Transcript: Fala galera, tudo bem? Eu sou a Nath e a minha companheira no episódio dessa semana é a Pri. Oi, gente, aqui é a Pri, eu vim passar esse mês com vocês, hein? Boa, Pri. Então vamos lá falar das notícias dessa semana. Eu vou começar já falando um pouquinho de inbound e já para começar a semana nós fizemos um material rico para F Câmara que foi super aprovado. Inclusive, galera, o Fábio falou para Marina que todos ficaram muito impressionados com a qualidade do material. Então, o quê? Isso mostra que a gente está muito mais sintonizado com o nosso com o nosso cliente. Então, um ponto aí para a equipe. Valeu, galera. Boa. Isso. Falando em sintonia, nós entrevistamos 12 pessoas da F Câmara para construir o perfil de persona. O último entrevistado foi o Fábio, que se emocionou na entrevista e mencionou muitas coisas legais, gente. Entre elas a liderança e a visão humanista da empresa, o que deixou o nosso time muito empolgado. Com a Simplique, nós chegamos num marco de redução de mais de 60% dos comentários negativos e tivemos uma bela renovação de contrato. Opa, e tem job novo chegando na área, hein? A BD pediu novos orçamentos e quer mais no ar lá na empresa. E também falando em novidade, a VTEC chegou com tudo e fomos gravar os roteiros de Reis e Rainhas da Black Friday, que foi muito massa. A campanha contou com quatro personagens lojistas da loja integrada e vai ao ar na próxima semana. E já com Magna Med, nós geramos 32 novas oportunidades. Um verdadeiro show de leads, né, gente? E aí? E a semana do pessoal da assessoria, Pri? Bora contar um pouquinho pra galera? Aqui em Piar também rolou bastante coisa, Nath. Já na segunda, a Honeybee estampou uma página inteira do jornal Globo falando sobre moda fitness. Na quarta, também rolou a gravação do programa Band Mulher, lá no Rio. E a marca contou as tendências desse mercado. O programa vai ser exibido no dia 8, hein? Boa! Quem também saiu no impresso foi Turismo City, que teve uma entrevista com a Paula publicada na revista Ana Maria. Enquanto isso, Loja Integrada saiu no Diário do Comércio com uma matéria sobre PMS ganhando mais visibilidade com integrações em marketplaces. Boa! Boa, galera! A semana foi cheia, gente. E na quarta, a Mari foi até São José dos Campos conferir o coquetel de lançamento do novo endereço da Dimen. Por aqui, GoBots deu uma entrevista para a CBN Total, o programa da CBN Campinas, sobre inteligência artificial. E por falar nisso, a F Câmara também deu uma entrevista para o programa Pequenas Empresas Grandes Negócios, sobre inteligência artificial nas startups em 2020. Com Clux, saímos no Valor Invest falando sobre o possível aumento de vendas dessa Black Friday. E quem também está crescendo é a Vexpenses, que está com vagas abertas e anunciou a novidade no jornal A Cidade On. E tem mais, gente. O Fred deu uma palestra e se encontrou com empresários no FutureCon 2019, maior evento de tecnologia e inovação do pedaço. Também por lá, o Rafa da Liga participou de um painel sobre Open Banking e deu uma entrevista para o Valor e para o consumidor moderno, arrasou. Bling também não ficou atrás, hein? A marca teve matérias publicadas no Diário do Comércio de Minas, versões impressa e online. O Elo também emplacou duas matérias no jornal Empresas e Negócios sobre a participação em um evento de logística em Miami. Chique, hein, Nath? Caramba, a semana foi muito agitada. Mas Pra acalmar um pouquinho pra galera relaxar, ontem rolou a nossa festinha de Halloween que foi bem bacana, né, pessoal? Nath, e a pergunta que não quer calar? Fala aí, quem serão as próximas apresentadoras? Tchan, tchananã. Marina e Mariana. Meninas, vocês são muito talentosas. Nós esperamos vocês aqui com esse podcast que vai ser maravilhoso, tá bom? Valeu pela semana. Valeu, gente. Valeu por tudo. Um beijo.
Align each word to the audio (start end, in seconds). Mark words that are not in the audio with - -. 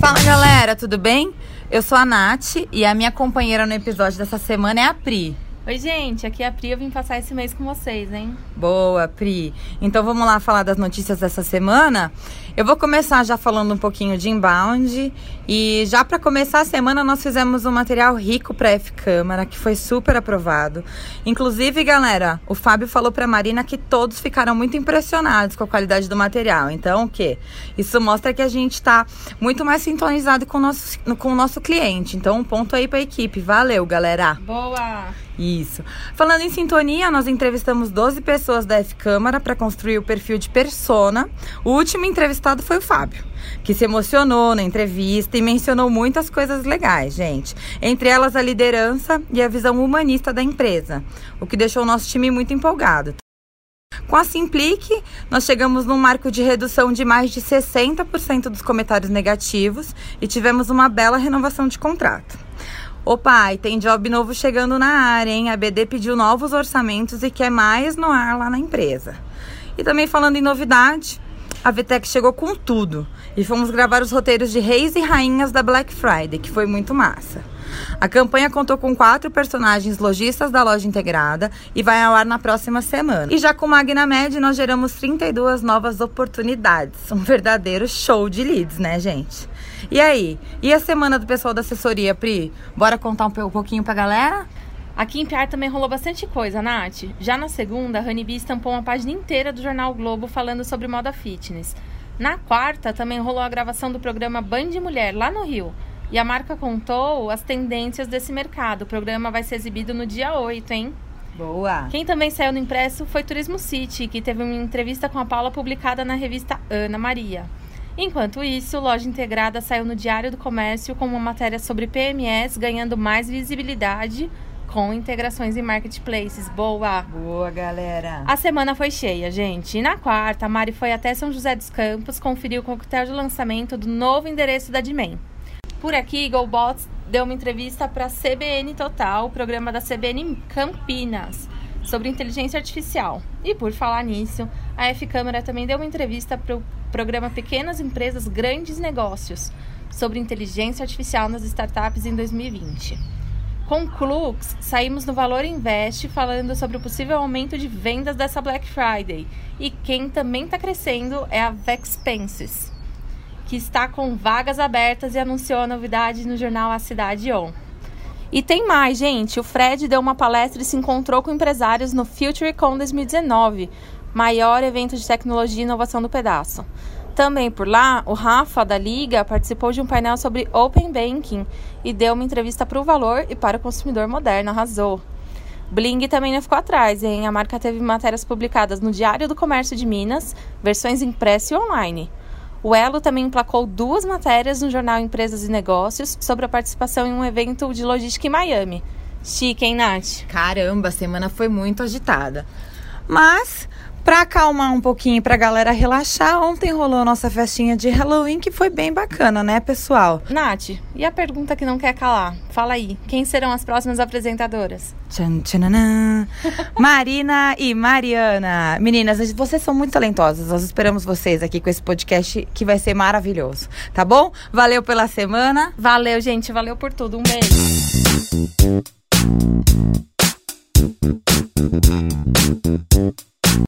Fala 0.00 0.22
galera, 0.24 0.74
tudo 0.74 0.98
bem? 0.98 1.32
Eu 1.70 1.82
sou 1.82 1.96
a 1.96 2.04
Nath 2.04 2.56
e 2.72 2.84
a 2.84 2.92
minha 2.94 3.12
companheira 3.12 3.64
no 3.64 3.72
episódio 3.72 4.18
dessa 4.18 4.38
semana 4.38 4.80
é 4.80 4.84
a 4.86 4.94
Pri. 4.94 5.36
Oi, 5.66 5.78
gente, 5.78 6.26
aqui 6.26 6.42
é 6.42 6.46
a 6.46 6.52
Pri, 6.52 6.72
eu 6.72 6.76
vim 6.76 6.90
passar 6.90 7.18
esse 7.18 7.32
mês 7.32 7.54
com 7.54 7.64
vocês, 7.64 8.12
hein? 8.12 8.36
Boa, 8.54 9.08
Pri. 9.08 9.54
Então 9.80 10.04
vamos 10.04 10.26
lá 10.26 10.38
falar 10.38 10.62
das 10.62 10.76
notícias 10.76 11.20
dessa 11.20 11.42
semana. 11.42 12.12
Eu 12.54 12.66
vou 12.66 12.76
começar 12.76 13.24
já 13.24 13.38
falando 13.38 13.72
um 13.72 13.78
pouquinho 13.78 14.18
de 14.18 14.28
inbound 14.28 15.10
e 15.48 15.84
já 15.86 16.04
para 16.04 16.18
começar 16.18 16.60
a 16.60 16.64
semana 16.66 17.02
nós 17.02 17.22
fizemos 17.22 17.64
um 17.64 17.70
material 17.70 18.14
rico 18.14 18.52
para 18.52 18.72
F 18.72 18.92
Câmara 18.92 19.46
que 19.46 19.56
foi 19.56 19.74
super 19.74 20.16
aprovado. 20.16 20.84
Inclusive, 21.24 21.82
galera, 21.82 22.38
o 22.46 22.54
Fábio 22.54 22.86
falou 22.86 23.10
para 23.10 23.26
Marina 23.26 23.64
que 23.64 23.78
todos 23.78 24.20
ficaram 24.20 24.54
muito 24.54 24.76
impressionados 24.76 25.56
com 25.56 25.64
a 25.64 25.66
qualidade 25.66 26.10
do 26.10 26.14
material. 26.14 26.70
Então, 26.70 27.04
o 27.04 27.08
quê? 27.08 27.38
Isso 27.78 27.98
mostra 28.02 28.34
que 28.34 28.42
a 28.42 28.48
gente 28.48 28.74
está 28.74 29.06
muito 29.40 29.64
mais 29.64 29.80
sintonizado 29.80 30.44
com 30.44 30.58
o 30.58 30.60
nosso 30.60 30.98
com 31.18 31.32
o 31.32 31.34
nosso 31.34 31.58
cliente. 31.58 32.18
Então, 32.18 32.40
um 32.40 32.44
ponto 32.44 32.76
aí 32.76 32.86
para 32.86 32.98
a 32.98 33.02
equipe. 33.02 33.40
Valeu, 33.40 33.86
galera. 33.86 34.34
Boa. 34.42 35.23
Isso. 35.38 35.82
Falando 36.14 36.42
em 36.42 36.50
sintonia, 36.50 37.10
nós 37.10 37.26
entrevistamos 37.26 37.90
12 37.90 38.20
pessoas 38.20 38.64
da 38.64 38.76
F 38.76 38.94
Câmara 38.94 39.40
para 39.40 39.56
construir 39.56 39.98
o 39.98 40.02
perfil 40.02 40.38
de 40.38 40.48
persona. 40.48 41.28
O 41.64 41.70
último 41.70 42.04
entrevistado 42.04 42.62
foi 42.62 42.78
o 42.78 42.80
Fábio, 42.80 43.24
que 43.64 43.74
se 43.74 43.84
emocionou 43.84 44.54
na 44.54 44.62
entrevista 44.62 45.36
e 45.36 45.42
mencionou 45.42 45.90
muitas 45.90 46.30
coisas 46.30 46.64
legais, 46.64 47.14
gente. 47.14 47.54
Entre 47.82 48.08
elas 48.08 48.36
a 48.36 48.42
liderança 48.42 49.20
e 49.32 49.42
a 49.42 49.48
visão 49.48 49.82
humanista 49.82 50.32
da 50.32 50.42
empresa, 50.42 51.02
o 51.40 51.46
que 51.46 51.56
deixou 51.56 51.82
o 51.82 51.86
nosso 51.86 52.08
time 52.08 52.30
muito 52.30 52.54
empolgado. 52.54 53.14
Com 54.06 54.16
a 54.16 54.24
Simplique, 54.24 55.02
nós 55.30 55.44
chegamos 55.44 55.86
num 55.86 55.96
marco 55.96 56.30
de 56.30 56.42
redução 56.42 56.92
de 56.92 57.04
mais 57.04 57.30
de 57.30 57.40
60% 57.40 58.48
dos 58.48 58.62
comentários 58.62 59.10
negativos 59.10 59.94
e 60.20 60.26
tivemos 60.26 60.68
uma 60.68 60.88
bela 60.88 61.16
renovação 61.16 61.66
de 61.66 61.78
contrato. 61.78 62.43
Opa, 63.04 63.52
e 63.52 63.58
tem 63.58 63.78
job 63.78 64.08
novo 64.08 64.32
chegando 64.32 64.78
na 64.78 64.86
área, 64.86 65.30
hein? 65.30 65.50
A 65.50 65.56
BD 65.58 65.84
pediu 65.84 66.16
novos 66.16 66.54
orçamentos 66.54 67.22
e 67.22 67.30
quer 67.30 67.50
mais 67.50 67.96
no 67.96 68.06
ar 68.06 68.38
lá 68.38 68.48
na 68.48 68.58
empresa. 68.58 69.14
E 69.76 69.84
também 69.84 70.06
falando 70.06 70.36
em 70.36 70.40
novidade, 70.40 71.20
a 71.62 71.70
VTEC 71.70 72.08
chegou 72.08 72.32
com 72.32 72.54
tudo 72.54 73.06
e 73.36 73.44
fomos 73.44 73.70
gravar 73.70 74.00
os 74.00 74.10
roteiros 74.10 74.50
de 74.50 74.58
Reis 74.58 74.96
e 74.96 75.00
Rainhas 75.00 75.52
da 75.52 75.62
Black 75.62 75.92
Friday, 75.92 76.38
que 76.38 76.50
foi 76.50 76.64
muito 76.64 76.94
massa. 76.94 77.42
A 78.00 78.08
campanha 78.08 78.48
contou 78.48 78.78
com 78.78 78.96
quatro 78.96 79.30
personagens 79.30 79.98
lojistas 79.98 80.50
da 80.50 80.62
loja 80.62 80.86
integrada 80.86 81.50
e 81.74 81.82
vai 81.82 82.02
ao 82.02 82.14
ar 82.14 82.24
na 82.24 82.38
próxima 82.38 82.80
semana. 82.80 83.32
E 83.32 83.36
já 83.36 83.52
com 83.52 83.66
Magna 83.66 84.06
Med, 84.06 84.38
nós 84.40 84.56
geramos 84.56 84.92
32 84.92 85.62
novas 85.62 86.00
oportunidades. 86.00 87.12
Um 87.12 87.16
verdadeiro 87.16 87.86
show 87.86 88.30
de 88.30 88.44
leads, 88.44 88.78
né, 88.78 88.98
gente? 88.98 89.48
E 89.90 90.00
aí? 90.00 90.38
E 90.62 90.72
a 90.72 90.80
semana 90.80 91.18
do 91.18 91.26
pessoal 91.26 91.52
da 91.54 91.60
assessoria, 91.60 92.14
Pri? 92.14 92.52
Bora 92.76 92.98
contar 92.98 93.26
um 93.26 93.30
pouquinho 93.30 93.82
pra 93.82 93.94
galera? 93.94 94.46
Aqui 94.96 95.20
em 95.20 95.26
Piar 95.26 95.48
também 95.48 95.68
rolou 95.68 95.88
bastante 95.88 96.26
coisa, 96.26 96.62
Nath. 96.62 97.04
Já 97.18 97.36
na 97.36 97.48
segunda, 97.48 97.98
a 97.98 98.02
Honeybee 98.02 98.36
estampou 98.36 98.72
uma 98.72 98.82
página 98.82 99.10
inteira 99.10 99.52
do 99.52 99.60
jornal 99.60 99.92
Globo 99.92 100.28
falando 100.28 100.64
sobre 100.64 100.86
moda 100.86 101.12
fitness. 101.12 101.74
Na 102.18 102.38
quarta, 102.38 102.92
também 102.92 103.18
rolou 103.18 103.40
a 103.40 103.48
gravação 103.48 103.90
do 103.90 103.98
programa 103.98 104.40
Band 104.40 104.70
Mulher, 104.80 105.12
lá 105.12 105.32
no 105.32 105.44
Rio. 105.44 105.74
E 106.12 106.18
a 106.18 106.24
marca 106.24 106.54
contou 106.54 107.28
as 107.28 107.42
tendências 107.42 108.06
desse 108.06 108.32
mercado. 108.32 108.82
O 108.82 108.86
programa 108.86 109.32
vai 109.32 109.42
ser 109.42 109.56
exibido 109.56 109.92
no 109.92 110.06
dia 110.06 110.38
8, 110.38 110.70
hein? 110.70 110.94
Boa! 111.34 111.88
Quem 111.90 112.06
também 112.06 112.30
saiu 112.30 112.52
no 112.52 112.58
impresso 112.60 113.04
foi 113.04 113.24
Turismo 113.24 113.58
City, 113.58 114.06
que 114.06 114.22
teve 114.22 114.44
uma 114.44 114.54
entrevista 114.54 115.08
com 115.08 115.18
a 115.18 115.24
Paula 115.24 115.50
publicada 115.50 116.04
na 116.04 116.14
revista 116.14 116.60
Ana 116.70 116.98
Maria. 116.98 117.46
Enquanto 117.96 118.42
isso, 118.42 118.80
Loja 118.80 119.08
Integrada 119.08 119.60
saiu 119.60 119.84
no 119.84 119.94
Diário 119.94 120.30
do 120.30 120.36
Comércio 120.36 120.96
com 120.96 121.06
uma 121.06 121.20
matéria 121.20 121.60
sobre 121.60 121.86
PMS 121.86 122.58
ganhando 122.58 122.96
mais 122.96 123.28
visibilidade 123.28 124.28
com 124.66 124.92
integrações 124.92 125.56
em 125.56 125.62
marketplaces. 125.62 126.48
Boa! 126.48 127.02
Boa, 127.02 127.48
galera! 127.52 128.24
A 128.26 128.36
semana 128.36 128.74
foi 128.74 128.90
cheia, 128.90 129.30
gente. 129.30 129.78
E 129.78 129.82
na 129.82 129.96
quarta, 129.96 130.46
a 130.46 130.48
Mari 130.48 130.72
foi 130.72 130.92
até 130.92 131.14
São 131.14 131.32
José 131.32 131.54
dos 131.54 131.70
Campos 131.70 132.18
conferir 132.18 132.58
o 132.58 132.64
coquetel 132.64 133.04
de 133.04 133.12
lançamento 133.12 133.78
do 133.78 133.86
novo 133.86 134.26
endereço 134.26 134.72
da 134.72 134.80
Dimen. 134.80 135.16
Por 135.80 135.94
aqui, 135.94 136.28
GoBots 136.28 136.88
deu 137.08 137.22
uma 137.22 137.34
entrevista 137.34 137.86
para 137.86 138.06
a 138.06 138.10
CBN 138.10 138.74
Total, 138.74 139.26
o 139.26 139.30
programa 139.30 139.70
da 139.70 139.80
CBN 139.80 140.36
Campinas, 140.48 141.48
sobre 141.84 142.08
inteligência 142.08 142.58
artificial. 142.58 143.22
E 143.44 143.54
por 143.54 143.72
falar 143.72 144.02
nisso, 144.02 144.48
a 144.76 144.86
F 144.88 145.06
Câmara 145.06 145.42
também 145.42 145.66
deu 145.66 145.76
uma 145.76 145.86
entrevista 145.86 146.36
para 146.36 146.56
o 146.56 146.62
programa 146.90 147.30
Pequenas 147.30 147.80
Empresas 147.80 148.26
Grandes 148.26 148.78
Negócios, 148.78 149.52
sobre 149.90 150.18
inteligência 150.18 150.82
artificial 150.82 151.28
nas 151.28 151.44
startups 151.44 152.04
em 152.04 152.16
2020. 152.16 152.98
Com 153.66 153.88
Clux, 153.88 154.56
saímos 154.60 155.06
no 155.06 155.14
Valor 155.14 155.44
Invest 155.44 156.08
falando 156.08 156.54
sobre 156.54 156.76
o 156.76 156.80
possível 156.80 157.18
aumento 157.18 157.56
de 157.56 157.66
vendas 157.66 158.14
dessa 158.14 158.42
Black 158.42 158.68
Friday. 158.68 159.26
E 159.58 159.70
quem 159.70 160.10
também 160.10 160.44
está 160.44 160.58
crescendo 160.58 161.26
é 161.30 161.40
a 161.40 161.50
Vexpenses, 161.50 162.70
que 163.46 163.56
está 163.56 163.88
com 163.88 164.16
vagas 164.16 164.58
abertas 164.58 165.14
e 165.14 165.18
anunciou 165.18 165.60
a 165.60 165.66
novidade 165.66 166.26
no 166.26 166.36
jornal 166.36 166.70
A 166.70 166.78
Cidade 166.78 167.32
On. 167.32 167.52
E 168.34 168.42
tem 168.42 168.66
mais, 168.66 168.98
gente. 168.98 169.38
O 169.38 169.44
Fred 169.44 169.86
deu 169.86 170.00
uma 170.00 170.16
palestra 170.16 170.60
e 170.60 170.64
se 170.64 170.76
encontrou 170.76 171.22
com 171.22 171.30
empresários 171.30 171.92
no 171.92 172.04
FutureCon 172.04 172.76
2019, 172.76 173.70
maior 174.12 174.64
evento 174.64 174.96
de 174.96 175.06
tecnologia 175.06 175.60
e 175.60 175.62
inovação 175.62 176.02
do 176.02 176.08
pedaço. 176.08 176.66
Também 177.14 177.48
por 177.48 177.68
lá, 177.68 178.02
o 178.04 178.12
Rafa 178.12 178.64
da 178.64 178.76
Liga 178.76 179.24
participou 179.24 179.70
de 179.70 179.80
um 179.80 179.86
painel 179.86 180.16
sobre 180.16 180.48
Open 180.52 180.90
Banking 180.90 181.46
e 181.84 181.92
deu 181.92 182.14
uma 182.14 182.24
entrevista 182.24 182.66
para 182.66 182.80
o 182.80 182.82
Valor 182.82 183.24
e 183.28 183.36
para 183.36 183.56
o 183.56 183.60
consumidor 183.60 184.08
moderno, 184.08 184.50
arrasou. 184.50 185.00
Bling 185.70 186.08
também 186.08 186.32
não 186.32 186.42
ficou 186.42 186.58
atrás, 186.58 187.04
hein? 187.04 187.28
A 187.28 187.30
marca 187.30 187.60
teve 187.60 187.78
matérias 187.78 188.24
publicadas 188.24 188.80
no 188.80 188.90
Diário 188.90 189.28
do 189.28 189.36
Comércio 189.36 189.76
de 189.76 189.86
Minas, 189.86 190.34
versões 190.60 191.02
impressa 191.02 191.54
e 191.54 191.56
online. 191.56 192.10
O 192.64 192.74
Elo 192.74 192.98
também 192.98 193.26
emplacou 193.26 193.66
duas 193.66 194.06
matérias 194.06 194.62
no 194.62 194.70
jornal 194.70 194.98
Empresas 194.98 195.44
e 195.44 195.50
Negócios 195.50 196.16
sobre 196.18 196.46
a 196.46 196.48
participação 196.48 197.06
em 197.06 197.12
um 197.12 197.22
evento 197.22 197.70
de 197.74 197.84
logística 197.84 198.26
em 198.26 198.30
Miami. 198.30 198.82
Chique, 199.22 199.66
hein, 199.66 199.74
Nath? 199.74 200.24
Caramba, 200.28 200.88
a 200.88 200.90
semana 200.90 201.28
foi 201.28 201.46
muito 201.46 201.82
agitada. 201.82 202.46
Mas 203.06 203.68
Pra 204.04 204.20
acalmar 204.20 204.72
um 204.74 204.80
pouquinho 204.82 205.22
pra 205.22 205.34
galera 205.34 205.70
relaxar, 205.70 206.42
ontem 206.42 206.70
rolou 206.72 206.98
a 207.00 207.04
nossa 207.06 207.30
festinha 207.30 207.74
de 207.74 207.88
Halloween 207.88 208.38
que 208.38 208.50
foi 208.50 208.68
bem 208.68 208.92
bacana, 208.92 209.42
né, 209.42 209.60
pessoal? 209.60 210.22
Nath, 210.28 210.70
e 210.94 211.04
a 211.06 211.10
pergunta 211.10 211.56
que 211.56 211.64
não 211.64 211.78
quer 211.78 211.94
calar? 211.94 212.36
Fala 212.50 212.74
aí, 212.74 212.98
quem 213.08 213.24
serão 213.24 213.50
as 213.50 213.64
próximas 213.64 213.98
apresentadoras? 213.98 214.94
Tchan, 215.08 215.40
tchananã. 215.40 216.28
Marina 216.78 217.54
e 217.58 217.74
Mariana. 217.74 218.78
Meninas, 218.78 219.32
vocês 219.32 219.62
são 219.62 219.72
muito 219.72 219.92
talentosas. 219.92 220.48
Nós 220.48 220.62
esperamos 220.62 221.02
vocês 221.02 221.42
aqui 221.42 221.58
com 221.58 221.70
esse 221.70 221.82
podcast 221.82 222.46
que 222.52 222.64
vai 222.64 222.78
ser 222.78 222.92
maravilhoso, 222.92 223.70
tá 223.94 224.04
bom? 224.04 224.30
Valeu 224.52 224.82
pela 224.82 225.08
semana. 225.08 225.72
Valeu, 225.78 226.20
gente. 226.20 226.52
Valeu 226.52 226.76
por 226.76 226.92
tudo. 226.92 227.16
Um 227.16 227.22
beijo. 227.22 227.54